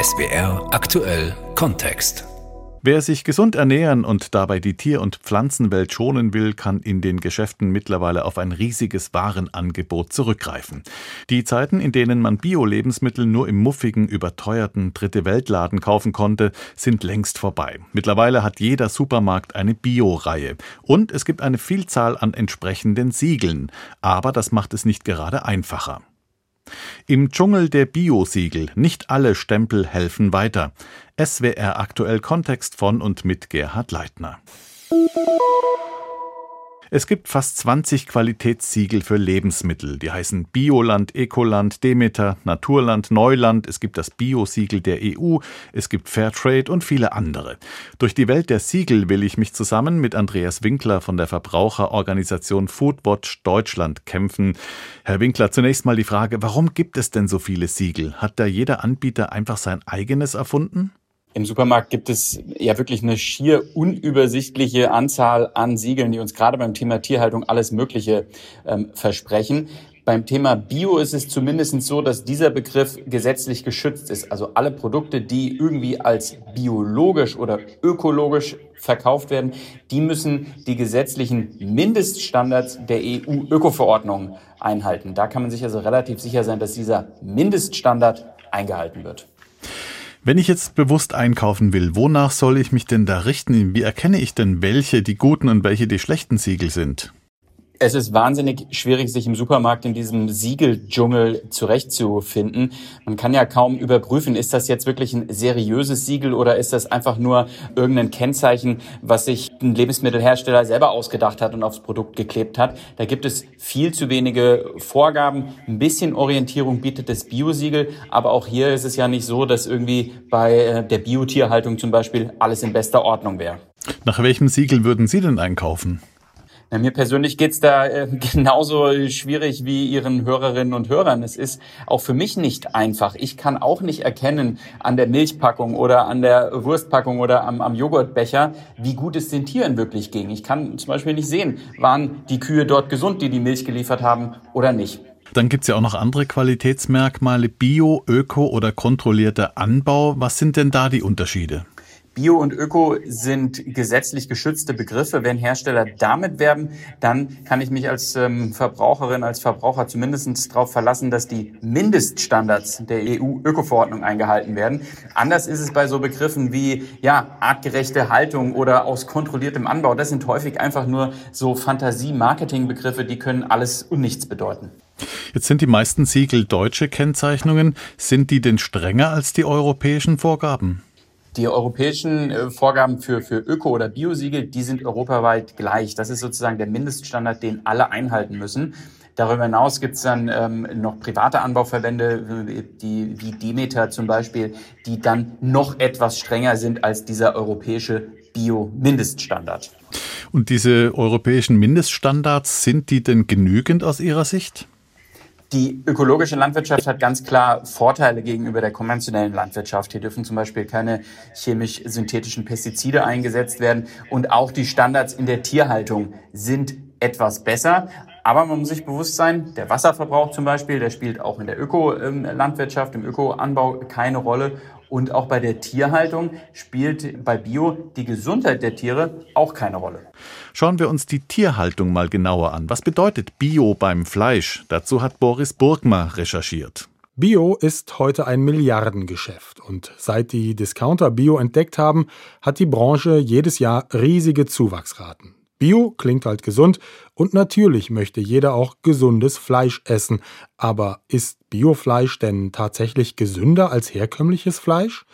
[0.00, 2.24] SWR aktuell Kontext.
[2.82, 7.20] Wer sich gesund ernähren und dabei die Tier- und Pflanzenwelt schonen will, kann in den
[7.20, 10.82] Geschäften mittlerweile auf ein riesiges Warenangebot zurückgreifen.
[11.30, 17.02] Die Zeiten, in denen man Bio-Lebensmittel nur im muffigen, überteuerten Dritte Weltladen kaufen konnte, sind
[17.02, 17.78] längst vorbei.
[17.92, 24.32] Mittlerweile hat jeder Supermarkt eine Bio-Reihe und es gibt eine Vielzahl an entsprechenden Siegeln, aber
[24.32, 26.00] das macht es nicht gerade einfacher.
[27.06, 28.70] Im Dschungel der Biosiegel.
[28.74, 30.72] Nicht alle Stempel helfen weiter.
[31.22, 34.40] SWR aktuell Kontext von und mit Gerhard Leitner.
[36.94, 39.98] Es gibt fast 20 Qualitätssiegel für Lebensmittel.
[39.98, 43.66] Die heißen Bioland, Ecoland, Demeter, Naturland, Neuland.
[43.66, 45.38] Es gibt das Biosiegel der EU.
[45.72, 47.56] Es gibt Fairtrade und viele andere.
[47.98, 52.68] Durch die Welt der Siegel will ich mich zusammen mit Andreas Winkler von der Verbraucherorganisation
[52.68, 54.52] Foodwatch Deutschland kämpfen.
[55.02, 58.12] Herr Winkler, zunächst mal die Frage, warum gibt es denn so viele Siegel?
[58.16, 60.92] Hat da jeder Anbieter einfach sein eigenes erfunden?
[61.34, 66.58] Im Supermarkt gibt es ja wirklich eine schier unübersichtliche Anzahl an Siegeln, die uns gerade
[66.58, 68.26] beim Thema Tierhaltung alles Mögliche
[68.66, 69.68] ähm, versprechen.
[70.04, 74.30] Beim Thema Bio ist es zumindest so, dass dieser Begriff gesetzlich geschützt ist.
[74.32, 79.52] Also alle Produkte, die irgendwie als biologisch oder ökologisch verkauft werden,
[79.90, 85.14] die müssen die gesetzlichen Mindeststandards der EU-Öko-Verordnung einhalten.
[85.14, 89.28] Da kann man sich also relativ sicher sein, dass dieser Mindeststandard eingehalten wird.
[90.24, 93.74] Wenn ich jetzt bewusst einkaufen will, wonach soll ich mich denn da richten?
[93.74, 97.12] Wie erkenne ich denn, welche die guten und welche die schlechten Siegel sind?
[97.84, 102.72] Es ist wahnsinnig schwierig, sich im Supermarkt in diesem Siegeldschungel zurechtzufinden.
[103.04, 106.86] Man kann ja kaum überprüfen, ist das jetzt wirklich ein seriöses Siegel oder ist das
[106.86, 112.56] einfach nur irgendein Kennzeichen, was sich ein Lebensmittelhersteller selber ausgedacht hat und aufs Produkt geklebt
[112.56, 112.78] hat.
[112.98, 115.48] Da gibt es viel zu wenige Vorgaben.
[115.66, 119.66] Ein bisschen Orientierung bietet das Biosiegel, aber auch hier ist es ja nicht so, dass
[119.66, 123.58] irgendwie bei äh, der Biotierhaltung zum Beispiel alles in bester Ordnung wäre.
[124.04, 126.00] Nach welchem Siegel würden Sie denn einkaufen?
[126.72, 131.22] Na, mir persönlich geht's da äh, genauso schwierig wie Ihren Hörerinnen und Hörern.
[131.22, 133.14] Es ist auch für mich nicht einfach.
[133.14, 137.74] Ich kann auch nicht erkennen an der Milchpackung oder an der Wurstpackung oder am, am
[137.74, 140.30] Joghurtbecher, wie gut es den Tieren wirklich ging.
[140.30, 144.00] Ich kann zum Beispiel nicht sehen, waren die Kühe dort gesund, die die Milch geliefert
[144.00, 145.00] haben oder nicht.
[145.34, 150.14] Dann gibt's ja auch noch andere Qualitätsmerkmale, Bio, Öko oder kontrollierter Anbau.
[150.18, 151.66] Was sind denn da die Unterschiede?
[152.14, 155.24] Bio und Öko sind gesetzlich geschützte Begriffe.
[155.24, 156.68] Wenn Hersteller damit werben,
[157.00, 162.84] dann kann ich mich als ähm, Verbraucherin, als Verbraucher zumindest darauf verlassen, dass die Mindeststandards
[162.86, 164.82] der EU-Öko-Verordnung eingehalten werden.
[165.14, 169.94] Anders ist es bei so Begriffen wie ja artgerechte Haltung oder aus kontrolliertem Anbau.
[169.94, 174.70] Das sind häufig einfach nur so Fantasie-Marketing-Begriffe, die können alles und nichts bedeuten.
[175.32, 177.74] Jetzt sind die meisten Siegel deutsche Kennzeichnungen.
[177.96, 180.82] Sind die denn strenger als die europäischen Vorgaben?
[181.36, 185.94] Die europäischen äh, Vorgaben für, für Öko- oder Biosiegel, die sind europaweit gleich.
[185.94, 188.74] Das ist sozusagen der Mindeststandard, den alle einhalten müssen.
[189.14, 194.54] Darüber hinaus gibt es dann ähm, noch private Anbauverbände, die, wie Demeter zum Beispiel,
[194.86, 199.70] die dann noch etwas strenger sind als dieser europäische Bio-Mindeststandard.
[200.32, 204.66] Und diese europäischen Mindeststandards, sind die denn genügend aus Ihrer Sicht?
[205.52, 209.92] Die ökologische Landwirtschaft hat ganz klar Vorteile gegenüber der konventionellen Landwirtschaft.
[209.92, 211.02] Hier dürfen zum Beispiel keine
[211.34, 217.88] chemisch-synthetischen Pestizide eingesetzt werden und auch die Standards in der Tierhaltung sind etwas besser.
[218.24, 221.60] Aber man muss sich bewusst sein, der Wasserverbrauch zum Beispiel, der spielt auch in der
[221.60, 224.52] Ökolandwirtschaft, im Ökoanbau keine Rolle.
[224.92, 230.00] Und auch bei der Tierhaltung spielt bei Bio die Gesundheit der Tiere auch keine Rolle.
[230.52, 232.68] Schauen wir uns die Tierhaltung mal genauer an.
[232.68, 234.66] Was bedeutet Bio beim Fleisch?
[234.68, 236.90] Dazu hat Boris Burgmer recherchiert.
[237.16, 242.08] Bio ist heute ein Milliardengeschäft und seit die Discounter Bio entdeckt haben,
[242.42, 245.34] hat die Branche jedes Jahr riesige Zuwachsraten.
[245.58, 246.80] Bio klingt halt gesund
[247.14, 250.20] und natürlich möchte jeder auch gesundes Fleisch essen.
[250.58, 255.04] Aber ist Biofleisch denn tatsächlich gesünder als herkömmliches Fleisch?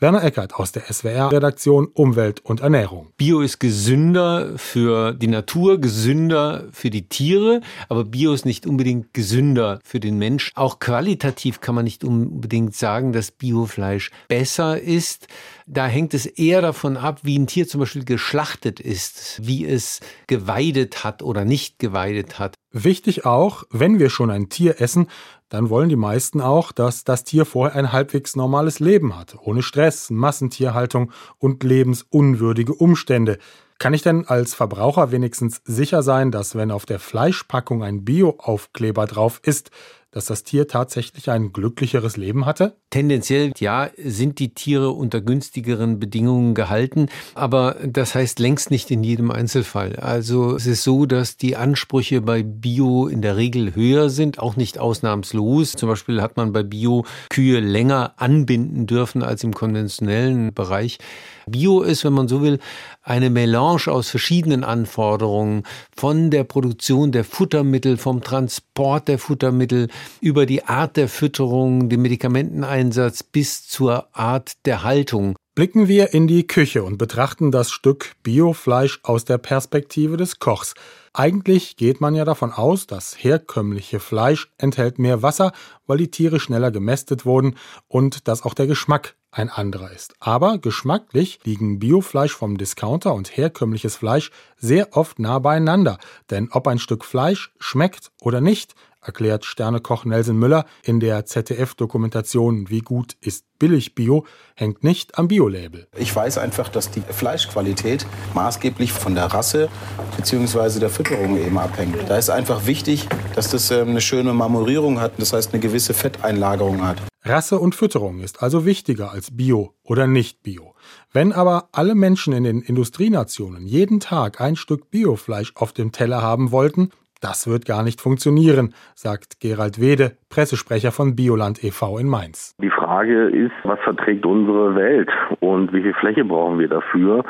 [0.00, 3.12] Werner Eckert aus der SWR-Redaktion Umwelt und Ernährung.
[3.16, 9.14] Bio ist gesünder für die Natur, gesünder für die Tiere, aber Bio ist nicht unbedingt
[9.14, 10.50] gesünder für den Mensch.
[10.56, 15.28] Auch qualitativ kann man nicht unbedingt sagen, dass Biofleisch besser ist.
[15.66, 20.00] Da hängt es eher davon ab, wie ein Tier zum Beispiel geschlachtet ist, wie es
[20.26, 22.53] geweidet hat oder nicht geweidet hat.
[22.76, 25.06] Wichtig auch, wenn wir schon ein Tier essen,
[25.48, 29.62] dann wollen die meisten auch, dass das Tier vorher ein halbwegs normales Leben hat, ohne
[29.62, 33.38] Stress, Massentierhaltung und lebensunwürdige Umstände.
[33.78, 39.06] Kann ich denn als Verbraucher wenigstens sicher sein, dass wenn auf der Fleischpackung ein Bio-Aufkleber
[39.06, 39.70] drauf ist,
[40.14, 42.76] dass das Tier tatsächlich ein glücklicheres Leben hatte?
[42.90, 49.02] Tendenziell ja, sind die Tiere unter günstigeren Bedingungen gehalten, aber das heißt längst nicht in
[49.02, 49.96] jedem Einzelfall.
[49.96, 54.54] Also es ist so, dass die Ansprüche bei Bio in der Regel höher sind, auch
[54.54, 55.72] nicht ausnahmslos.
[55.72, 60.98] Zum Beispiel hat man bei Bio Kühe länger anbinden dürfen als im konventionellen Bereich.
[61.46, 62.58] Bio ist, wenn man so will,
[63.02, 65.64] eine Melange aus verschiedenen Anforderungen,
[65.94, 69.88] von der Produktion der Futtermittel, vom Transport der Futtermittel,
[70.20, 75.36] über die Art der Fütterung, den Medikamenteneinsatz bis zur Art der Haltung.
[75.54, 80.74] Blicken wir in die Küche und betrachten das Stück Biofleisch aus der Perspektive des Kochs.
[81.12, 85.52] Eigentlich geht man ja davon aus, das herkömmliche Fleisch enthält mehr Wasser,
[85.86, 90.14] weil die Tiere schneller gemästet wurden und dass auch der Geschmack ein anderer ist.
[90.20, 95.98] Aber geschmacklich liegen Biofleisch vom Discounter und herkömmliches Fleisch sehr oft nah beieinander.
[96.30, 102.70] Denn ob ein Stück Fleisch schmeckt oder nicht, erklärt Sternekoch Nelson Müller in der ZDF-Dokumentation
[102.70, 105.86] Wie gut ist billig Bio, hängt nicht am Biolabel.
[105.96, 109.68] Ich weiß einfach, dass die Fleischqualität maßgeblich von der Rasse
[110.16, 110.80] bzw.
[110.80, 111.96] der Fütterung eben abhängt.
[112.08, 115.94] Da ist einfach wichtig, dass das ähm, eine schöne Marmorierung hat, das heißt eine gewisse
[115.94, 117.02] Fetteinlagerung hat.
[117.26, 120.74] Rasse und Fütterung ist also wichtiger als Bio oder nicht Bio.
[121.10, 126.20] Wenn aber alle Menschen in den Industrienationen jeden Tag ein Stück Biofleisch auf dem Teller
[126.20, 126.90] haben wollten,
[127.22, 131.96] das wird gar nicht funktionieren, sagt Gerald Wede, Pressesprecher von Bioland e.V.
[131.96, 132.54] in Mainz.
[132.60, 135.08] Die Frage ist, was verträgt unsere Welt
[135.40, 137.24] und wie viel Fläche brauchen wir dafür?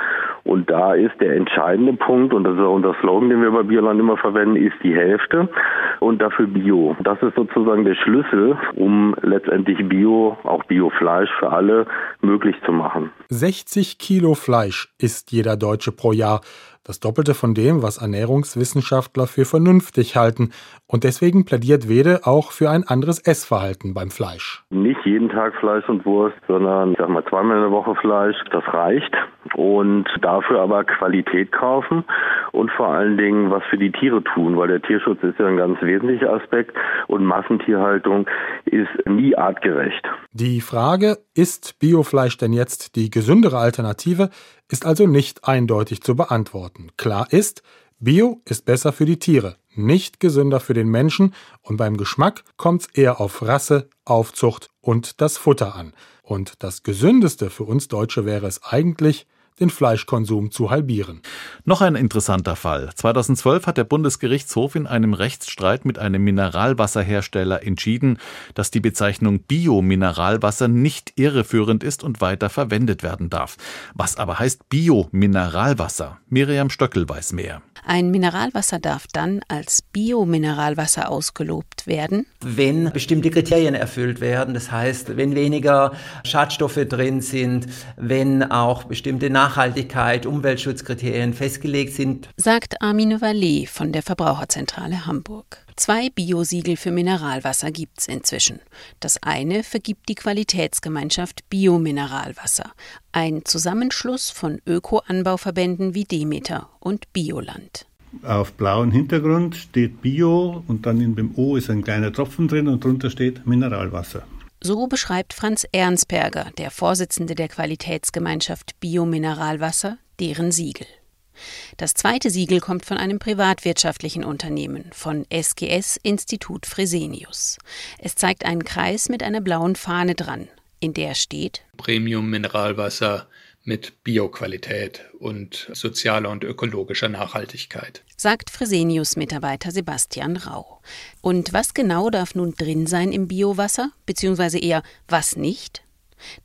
[0.45, 3.63] Und da ist der entscheidende Punkt, und das ist auch unser Slogan, den wir bei
[3.63, 5.49] Bioland immer verwenden, ist die Hälfte
[6.01, 6.97] und dafür Bio.
[7.03, 11.87] Das ist sozusagen der Schlüssel, um letztendlich Bio, auch Biofleisch für alle
[12.21, 13.11] möglich zu machen.
[13.31, 16.43] 60 Kilo Fleisch isst jeder Deutsche pro Jahr.
[16.87, 20.51] Das Doppelte von dem, was Ernährungswissenschaftler für vernünftig halten.
[20.87, 24.63] Und deswegen plädiert Wede auch für ein anderes Essverhalten beim Fleisch.
[24.69, 28.37] Nicht jeden Tag Fleisch und Wurst, sondern ich sag mal zweimal in der Woche Fleisch.
[28.53, 29.15] Das reicht.
[29.55, 32.05] Und dafür aber Qualität kaufen
[32.53, 35.57] und vor allen Dingen was für die Tiere tun, weil der Tierschutz ist ja ein
[35.57, 36.77] ganz wesentlicher Aspekt
[37.07, 38.27] und Massentierhaltung
[38.67, 40.05] ist nie artgerecht.
[40.33, 44.31] Die Frage, ist Biofleisch denn jetzt die gesündere Alternative,
[44.71, 46.74] ist also nicht eindeutig zu beantworten.
[46.97, 47.63] Klar ist,
[48.01, 52.83] Bio ist besser für die Tiere, nicht gesünder für den Menschen und beim Geschmack kommt
[52.83, 55.95] es eher auf Rasse, Aufzucht und das Futter an.
[56.23, 59.27] Und das Gesündeste für uns Deutsche wäre es eigentlich,
[59.61, 61.21] den Fleischkonsum zu halbieren.
[61.65, 62.91] Noch ein interessanter Fall.
[62.95, 68.19] 2012 hat der Bundesgerichtshof in einem Rechtsstreit mit einem Mineralwasserhersteller entschieden,
[68.55, 73.57] dass die Bezeichnung Bio-Mineralwasser nicht irreführend ist und weiter verwendet werden darf.
[73.95, 76.19] Was aber heißt Bio-Mineralwasser?
[76.29, 77.63] Miriam Stöckel weiß mehr.
[77.87, 84.55] Ein Mineralwasser darf dann als Bio-Mineralwasser ausgelobt werden, wenn bestimmte Kriterien erfüllt werden.
[84.55, 85.93] Das heißt, wenn weniger
[86.25, 87.67] Schadstoffe drin sind,
[87.97, 95.59] wenn auch bestimmte Nachhaltigkeit, Umweltschutzkriterien festgelegt sind, sagt Armin Vallee von der Verbraucherzentrale Hamburg.
[95.77, 98.61] Zwei Biosiegel für Mineralwasser gibt's inzwischen.
[99.01, 102.73] Das eine vergibt die Qualitätsgemeinschaft Biomineralwasser,
[103.13, 107.85] ein Zusammenschluss von Öko-Anbauverbänden wie Demeter und Bioland.
[108.23, 112.67] Auf blauem Hintergrund steht Bio und dann in dem O ist ein kleiner Tropfen drin
[112.67, 114.23] und drunter steht Mineralwasser.
[114.67, 120.87] So beschreibt Franz Ernstberger, der Vorsitzende der Qualitätsgemeinschaft Biomineralwasser, deren Siegel.
[121.77, 127.59] Das zweite Siegel kommt von einem privatwirtschaftlichen Unternehmen, von SGS Institut Fresenius.
[127.99, 130.49] Es zeigt einen Kreis mit einer blauen Fahne dran,
[130.81, 133.27] in der steht Premium Mineralwasser
[133.65, 138.05] mit Bioqualität und sozialer und ökologischer Nachhaltigkeit.
[138.17, 140.81] Sagt Fresenius-Mitarbeiter Sebastian Rau.
[141.23, 145.83] Und was genau darf nun drin sein im Biowasser, beziehungsweise eher was nicht?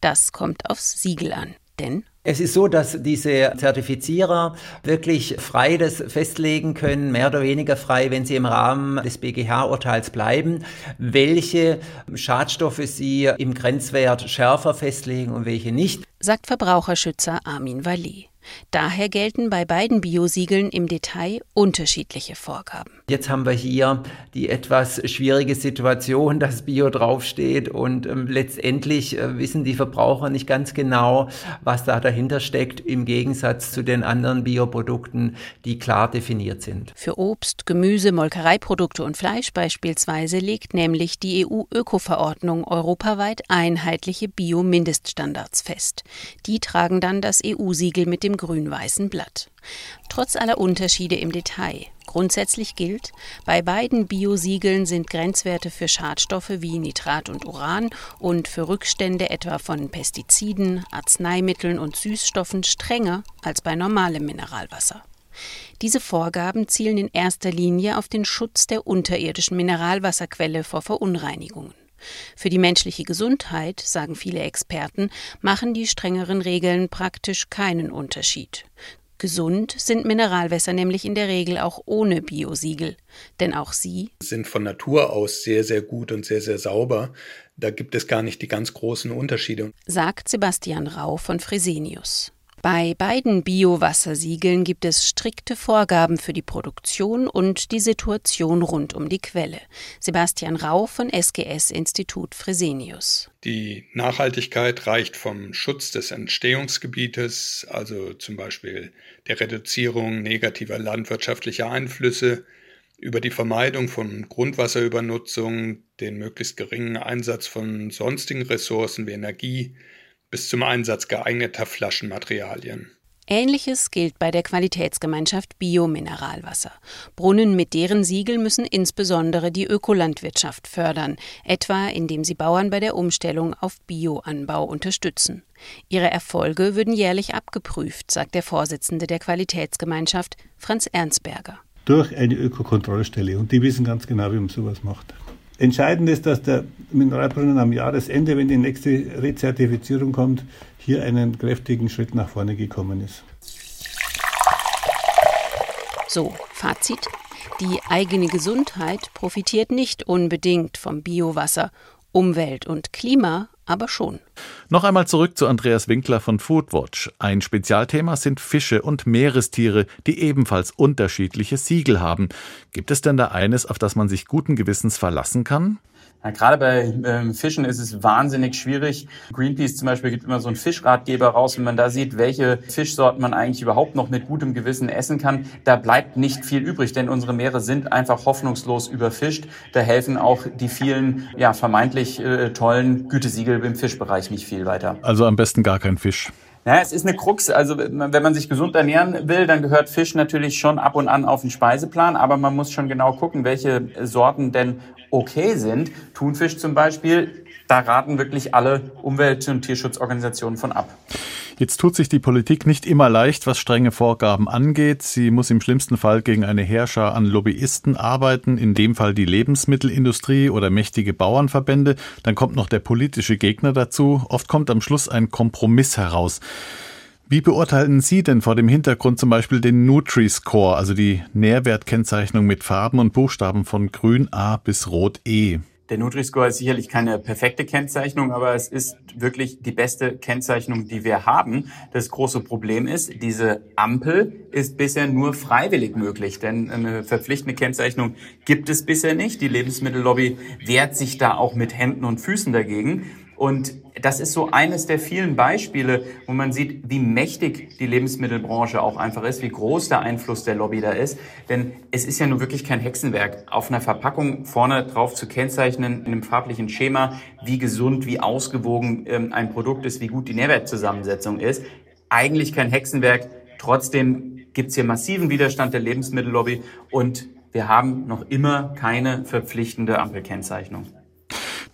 [0.02, 1.56] Das kommt aufs Siegel an.
[1.78, 7.78] Denn es ist so, dass diese Zertifizierer wirklich frei das festlegen können, mehr oder weniger
[7.78, 10.66] frei, wenn sie im Rahmen des BGH-Urteils bleiben,
[10.98, 11.80] welche
[12.14, 16.09] Schadstoffe sie im Grenzwert schärfer festlegen und welche nicht.
[16.22, 18.28] Sagt Verbraucherschützer Armin Walli.
[18.72, 22.91] Daher gelten bei beiden Biosiegeln im Detail unterschiedliche Vorgaben.
[23.10, 24.03] Jetzt haben wir hier
[24.34, 30.48] die etwas schwierige Situation, dass Bio draufsteht und ähm, letztendlich äh, wissen die Verbraucher nicht
[30.48, 31.29] ganz genau,
[31.62, 36.94] was da dahinter steckt, im Gegensatz zu den anderen Bioprodukten, die klar definiert sind.
[36.96, 46.03] Für Obst, Gemüse, Molkereiprodukte und Fleisch beispielsweise legt nämlich die EU-Öko-Verordnung europaweit einheitliche Bio-Mindeststandards fest.
[46.46, 49.51] Die tragen dann das EU-Siegel mit dem grün-weißen Blatt.
[50.10, 51.86] Trotz aller Unterschiede im Detail.
[52.08, 53.12] Grundsätzlich gilt,
[53.46, 59.60] bei beiden Biosiegeln sind Grenzwerte für Schadstoffe wie Nitrat und Uran und für Rückstände etwa
[59.60, 65.03] von Pestiziden, Arzneimitteln und Süßstoffen strenger als bei normalem Mineralwasser.
[65.84, 71.74] Diese Vorgaben zielen in erster Linie auf den Schutz der unterirdischen Mineralwasserquelle vor Verunreinigungen.
[72.36, 75.10] Für die menschliche Gesundheit, sagen viele Experten,
[75.41, 78.65] machen die strengeren Regeln praktisch keinen Unterschied.
[79.20, 82.96] Gesund sind Mineralwässer nämlich in der Regel auch ohne Biosiegel,
[83.41, 87.12] denn auch sie sind von Natur aus sehr, sehr gut und sehr, sehr sauber.
[87.58, 89.74] Da gibt es gar nicht die ganz großen Unterschiede.
[89.86, 92.32] Sagt Sebastian Rau von Fresenius.
[92.62, 99.08] Bei beiden Biowassersiegeln gibt es strikte Vorgaben für die Produktion und die Situation rund um
[99.08, 99.62] die Quelle.
[100.01, 103.30] Sebastian Rau von SGS Institut Fresenius.
[103.46, 108.92] Die Nachhaltigkeit reicht vom Schutz des Entstehungsgebietes, also zum Beispiel
[109.28, 112.46] der Reduzierung negativer landwirtschaftlicher Einflüsse,
[112.98, 119.75] über die Vermeidung von Grundwasserübernutzung, den möglichst geringen Einsatz von sonstigen Ressourcen wie Energie,
[120.31, 122.91] bis zum Einsatz geeigneter Flaschenmaterialien.
[123.31, 126.71] Ähnliches gilt bei der Qualitätsgemeinschaft Biomineralwasser.
[127.15, 132.95] Brunnen mit deren Siegel müssen insbesondere die Ökolandwirtschaft fördern, etwa indem sie Bauern bei der
[132.95, 135.43] Umstellung auf Bioanbau unterstützen.
[135.89, 141.59] Ihre Erfolge würden jährlich abgeprüft, sagt der Vorsitzende der Qualitätsgemeinschaft, Franz Ernstberger.
[141.86, 143.38] Durch eine Ökokontrollstelle.
[143.38, 145.13] Und die wissen ganz genau, wie man sowas macht.
[145.60, 150.46] Entscheidend ist, dass der Mineralbrunnen am Jahresende, wenn die nächste Rezertifizierung kommt,
[150.78, 153.24] hier einen kräftigen Schritt nach vorne gekommen ist.
[156.08, 157.08] So, Fazit.
[157.60, 161.72] Die eigene Gesundheit profitiert nicht unbedingt vom Biowasser.
[162.13, 164.20] Umwelt und Klima aber schon.
[164.70, 167.12] Noch einmal zurück zu Andreas Winkler von Foodwatch.
[167.20, 172.30] Ein Spezialthema sind Fische und Meerestiere, die ebenfalls unterschiedliche Siegel haben.
[172.72, 175.78] Gibt es denn da eines, auf das man sich guten Gewissens verlassen kann?
[176.24, 179.08] Ja, gerade bei ähm, Fischen ist es wahnsinnig schwierig.
[179.32, 183.22] Greenpeace zum Beispiel gibt immer so einen Fischratgeber raus, wenn man da sieht, welche Fischsorten
[183.22, 185.46] man eigentlich überhaupt noch mit gutem Gewissen essen kann.
[185.64, 189.46] Da bleibt nicht viel übrig, denn unsere Meere sind einfach hoffnungslos überfischt.
[189.72, 194.98] Da helfen auch die vielen ja, vermeintlich äh, tollen Gütesiegel im Fischbereich nicht viel weiter.
[195.02, 196.32] Also am besten gar kein Fisch.
[196.66, 197.50] Ja, es ist eine Krux.
[197.50, 201.25] Also wenn man sich gesund ernähren will, dann gehört Fisch natürlich schon ab und an
[201.25, 202.16] auf den Speiseplan.
[202.16, 205.92] Aber man muss schon genau gucken, welche Sorten denn okay sind.
[206.13, 210.89] Thunfisch zum Beispiel, da raten wirklich alle Umwelt- und Tierschutzorganisationen von ab.
[211.60, 215.01] Jetzt tut sich die Politik nicht immer leicht, was strenge Vorgaben angeht.
[215.01, 219.25] Sie muss im schlimmsten Fall gegen eine Herrscher an Lobbyisten arbeiten, in dem Fall die
[219.25, 221.98] Lebensmittelindustrie oder mächtige Bauernverbände.
[222.24, 224.25] Dann kommt noch der politische Gegner dazu.
[224.30, 226.39] Oft kommt am Schluss ein Kompromiss heraus.
[227.28, 232.63] Wie beurteilen Sie denn vor dem Hintergrund zum Beispiel den Nutri-Score, also die Nährwertkennzeichnung mit
[232.63, 235.60] Farben und Buchstaben von grün A bis rot E?
[235.89, 241.03] Der Nutri-Score ist sicherlich keine perfekte Kennzeichnung, aber es ist wirklich die beste Kennzeichnung, die
[241.03, 241.72] wir haben.
[241.93, 248.13] Das große Problem ist, diese Ampel ist bisher nur freiwillig möglich, denn eine verpflichtende Kennzeichnung
[248.46, 249.41] gibt es bisher nicht.
[249.41, 253.05] Die Lebensmittellobby wehrt sich da auch mit Händen und Füßen dagegen.
[253.39, 258.81] Und das ist so eines der vielen Beispiele, wo man sieht, wie mächtig die Lebensmittelbranche
[258.81, 261.17] auch einfach ist, wie groß der Einfluss der Lobby da ist.
[261.48, 266.01] Denn es ist ja nun wirklich kein Hexenwerk, auf einer Verpackung vorne drauf zu kennzeichnen,
[266.01, 270.34] in einem farblichen Schema, wie gesund, wie ausgewogen ähm, ein Produkt ist, wie gut die
[270.34, 271.63] Nährwertzusammensetzung ist.
[272.10, 273.29] Eigentlich kein Hexenwerk.
[273.58, 280.99] Trotzdem gibt's hier massiven Widerstand der Lebensmittellobby und wir haben noch immer keine verpflichtende Ampelkennzeichnung.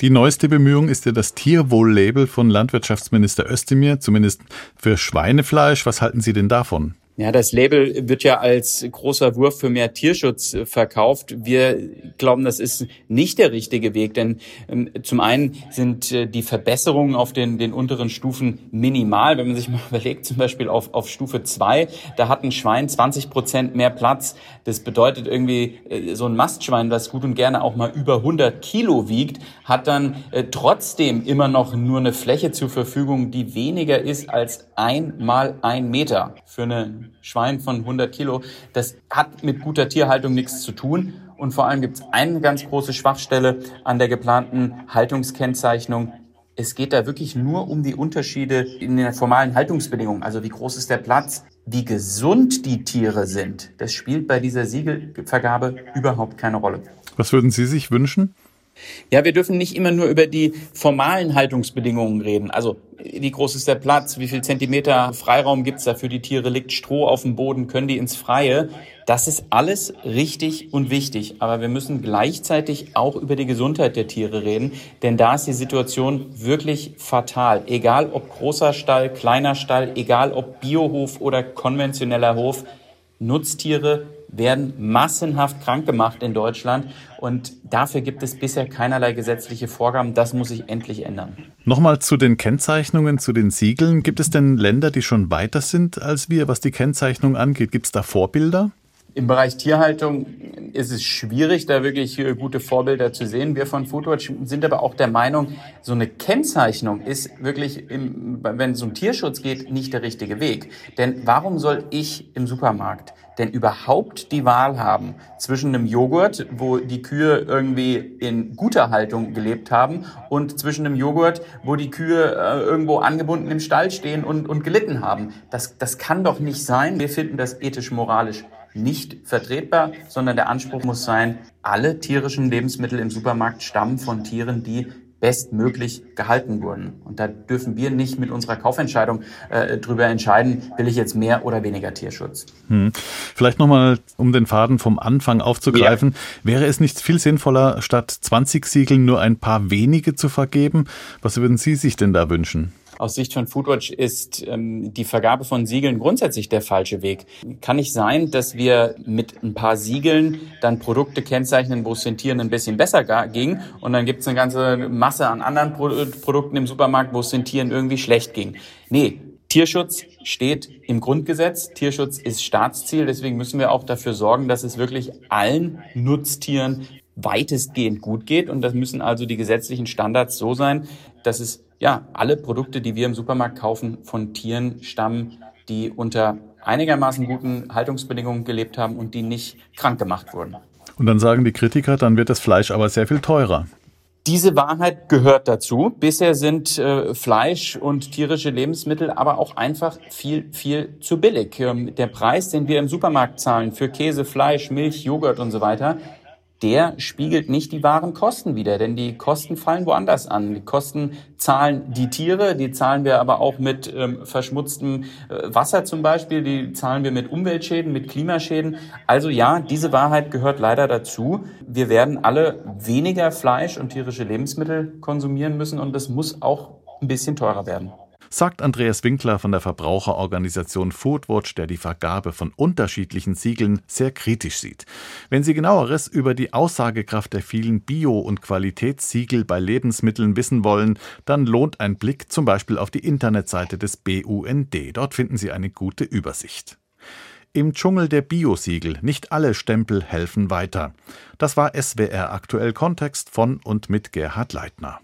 [0.02, 4.42] Die neueste Bemühung ist ja das Tierwohl-Label von Landwirtschaftsminister Özdemir, zumindest
[4.76, 5.86] für Schweinefleisch.
[5.86, 6.96] Was halten Sie denn davon?
[7.18, 11.34] Ja, das Label wird ja als großer Wurf für mehr Tierschutz äh, verkauft.
[11.46, 11.80] Wir
[12.18, 17.16] glauben, das ist nicht der richtige Weg, denn ähm, zum einen sind äh, die Verbesserungen
[17.16, 19.38] auf den, den unteren Stufen minimal.
[19.38, 22.90] Wenn man sich mal überlegt, zum Beispiel auf, auf Stufe zwei, da hat ein Schwein
[22.90, 24.36] 20 Prozent mehr Platz.
[24.66, 28.62] Das bedeutet irgendwie, äh, so ein Mastschwein, was gut und gerne auch mal über 100
[28.62, 34.02] Kilo wiegt, hat dann äh, trotzdem immer noch nur eine Fläche zur Verfügung, die weniger
[34.02, 38.42] ist als ein mal ein Meter für eine Schwein von 100 Kilo,
[38.74, 41.14] das hat mit guter Tierhaltung nichts zu tun.
[41.38, 46.14] Und vor allem gibt es eine ganz große Schwachstelle an der geplanten Haltungskennzeichnung.
[46.56, 50.24] Es geht da wirklich nur um die Unterschiede in den formalen Haltungsbedingungen.
[50.24, 53.72] Also wie groß ist der Platz, wie gesund die Tiere sind.
[53.78, 56.82] Das spielt bei dieser Siegelvergabe überhaupt keine Rolle.
[57.18, 58.34] Was würden Sie sich wünschen?
[59.12, 62.52] Ja, wir dürfen nicht immer nur über die formalen Haltungsbedingungen reden.
[62.52, 66.50] Also wie groß ist der Platz, wie viel Zentimeter Freiraum gibt's da für die Tiere,
[66.50, 68.70] liegt Stroh auf dem Boden, können die ins Freie.
[69.06, 74.08] Das ist alles richtig und wichtig, aber wir müssen gleichzeitig auch über die Gesundheit der
[74.08, 74.72] Tiere reden,
[75.04, 77.64] denn da ist die Situation wirklich fatal.
[77.68, 82.64] Egal ob großer Stall, kleiner Stall, egal ob Biohof oder konventioneller Hof,
[83.20, 90.14] Nutztiere werden massenhaft krank gemacht in Deutschland und dafür gibt es bisher keinerlei gesetzliche Vorgaben.
[90.14, 91.38] Das muss sich endlich ändern.
[91.64, 94.04] Nochmal zu den Kennzeichnungen, zu den Siegeln.
[94.04, 97.72] Gibt es denn Länder, die schon weiter sind als wir, was die Kennzeichnung angeht?
[97.72, 98.72] Gibt es da Vorbilder?
[99.16, 100.26] Im Bereich Tierhaltung
[100.74, 103.56] ist es schwierig, da wirklich gute Vorbilder zu sehen.
[103.56, 108.72] Wir von Foodwatch sind aber auch der Meinung, so eine Kennzeichnung ist wirklich, im, wenn
[108.72, 110.70] es um Tierschutz geht, nicht der richtige Weg.
[110.98, 116.78] Denn warum soll ich im Supermarkt denn überhaupt die Wahl haben zwischen einem Joghurt, wo
[116.78, 122.36] die Kühe irgendwie in guter Haltung gelebt haben, und zwischen einem Joghurt, wo die Kühe
[122.36, 125.34] äh, irgendwo angebunden im Stall stehen und, und gelitten haben.
[125.50, 127.00] Das, das kann doch nicht sein.
[127.00, 133.10] Wir finden das ethisch-moralisch nicht vertretbar, sondern der Anspruch muss sein, alle tierischen Lebensmittel im
[133.10, 134.88] Supermarkt stammen von Tieren, die
[135.26, 137.02] bestmöglich gehalten wurden.
[137.04, 141.46] Und da dürfen wir nicht mit unserer Kaufentscheidung äh, drüber entscheiden, will ich jetzt mehr
[141.46, 142.46] oder weniger Tierschutz.
[142.68, 142.92] Hm.
[143.34, 146.52] Vielleicht nochmal, um den Faden vom Anfang aufzugreifen, ja.
[146.52, 150.86] wäre es nicht viel sinnvoller, statt 20 Siegeln nur ein paar wenige zu vergeben?
[151.24, 152.72] Was würden Sie sich denn da wünschen?
[152.98, 157.26] Aus Sicht von Foodwatch ist ähm, die Vergabe von Siegeln grundsätzlich der falsche Weg.
[157.62, 162.18] Kann nicht sein, dass wir mit ein paar Siegeln dann Produkte kennzeichnen, wo es den
[162.18, 165.90] Tieren ein bisschen besser ging und dann gibt es eine ganze Masse an anderen Pro
[166.22, 168.56] Produkten im Supermarkt, wo es den Tieren irgendwie schlecht ging.
[168.90, 171.70] Nee, Tierschutz steht im Grundgesetz.
[171.74, 173.06] Tierschutz ist Staatsziel.
[173.06, 178.50] Deswegen müssen wir auch dafür sorgen, dass es wirklich allen Nutztieren weitestgehend gut geht.
[178.50, 180.88] Und das müssen also die gesetzlichen Standards so sein,
[181.24, 185.38] dass es ja, alle Produkte, die wir im Supermarkt kaufen, von Tieren stammen,
[185.70, 190.56] die unter einigermaßen guten Haltungsbedingungen gelebt haben und die nicht krank gemacht wurden.
[190.98, 193.68] Und dann sagen die Kritiker, dann wird das Fleisch aber sehr viel teurer.
[194.26, 195.94] Diese Wahrheit gehört dazu.
[196.00, 201.60] Bisher sind äh, Fleisch und tierische Lebensmittel aber auch einfach viel, viel zu billig.
[201.60, 205.62] Ähm, der Preis, den wir im Supermarkt zahlen für Käse, Fleisch, Milch, Joghurt und so
[205.62, 206.00] weiter,
[206.66, 210.56] der spiegelt nicht die wahren Kosten wider, denn die Kosten fallen woanders an.
[210.56, 215.86] Die Kosten zahlen die Tiere, die zahlen wir aber auch mit ähm, verschmutztem äh, Wasser
[215.86, 218.78] zum Beispiel, die zahlen wir mit Umweltschäden, mit Klimaschäden.
[219.06, 221.46] Also ja, diese Wahrheit gehört leider dazu.
[221.68, 227.08] Wir werden alle weniger Fleisch und tierische Lebensmittel konsumieren müssen und das muss auch ein
[227.08, 227.92] bisschen teurer werden
[228.30, 234.58] sagt Andreas Winkler von der Verbraucherorganisation Foodwatch, der die Vergabe von unterschiedlichen Siegeln sehr kritisch
[234.58, 234.86] sieht.
[235.30, 241.00] Wenn Sie genaueres über die Aussagekraft der vielen Bio- und Qualitätssiegel bei Lebensmitteln wissen wollen,
[241.26, 244.76] dann lohnt ein Blick zum Beispiel auf die Internetseite des BUND.
[244.94, 246.78] Dort finden Sie eine gute Übersicht.
[247.56, 249.00] Im Dschungel der Biosiegel.
[249.02, 250.94] Nicht alle Stempel helfen weiter.
[251.38, 254.94] Das war SWR aktuell Kontext von und mit Gerhard Leitner.